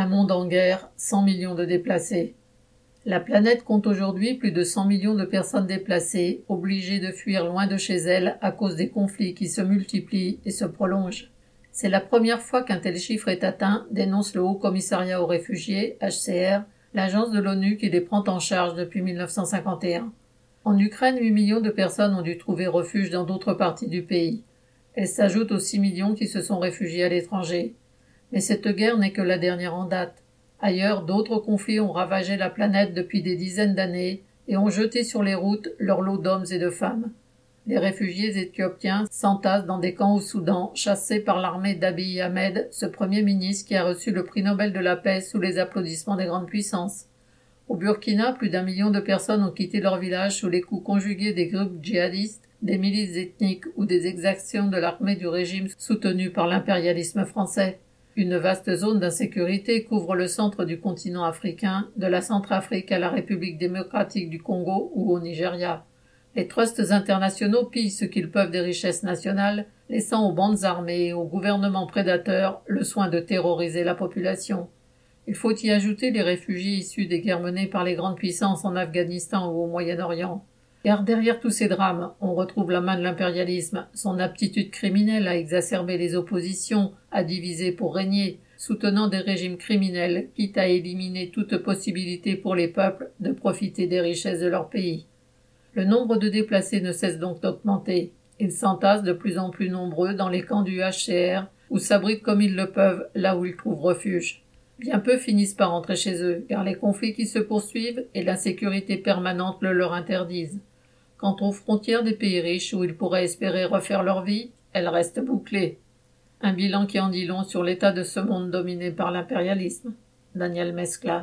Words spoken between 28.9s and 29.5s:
n'est que la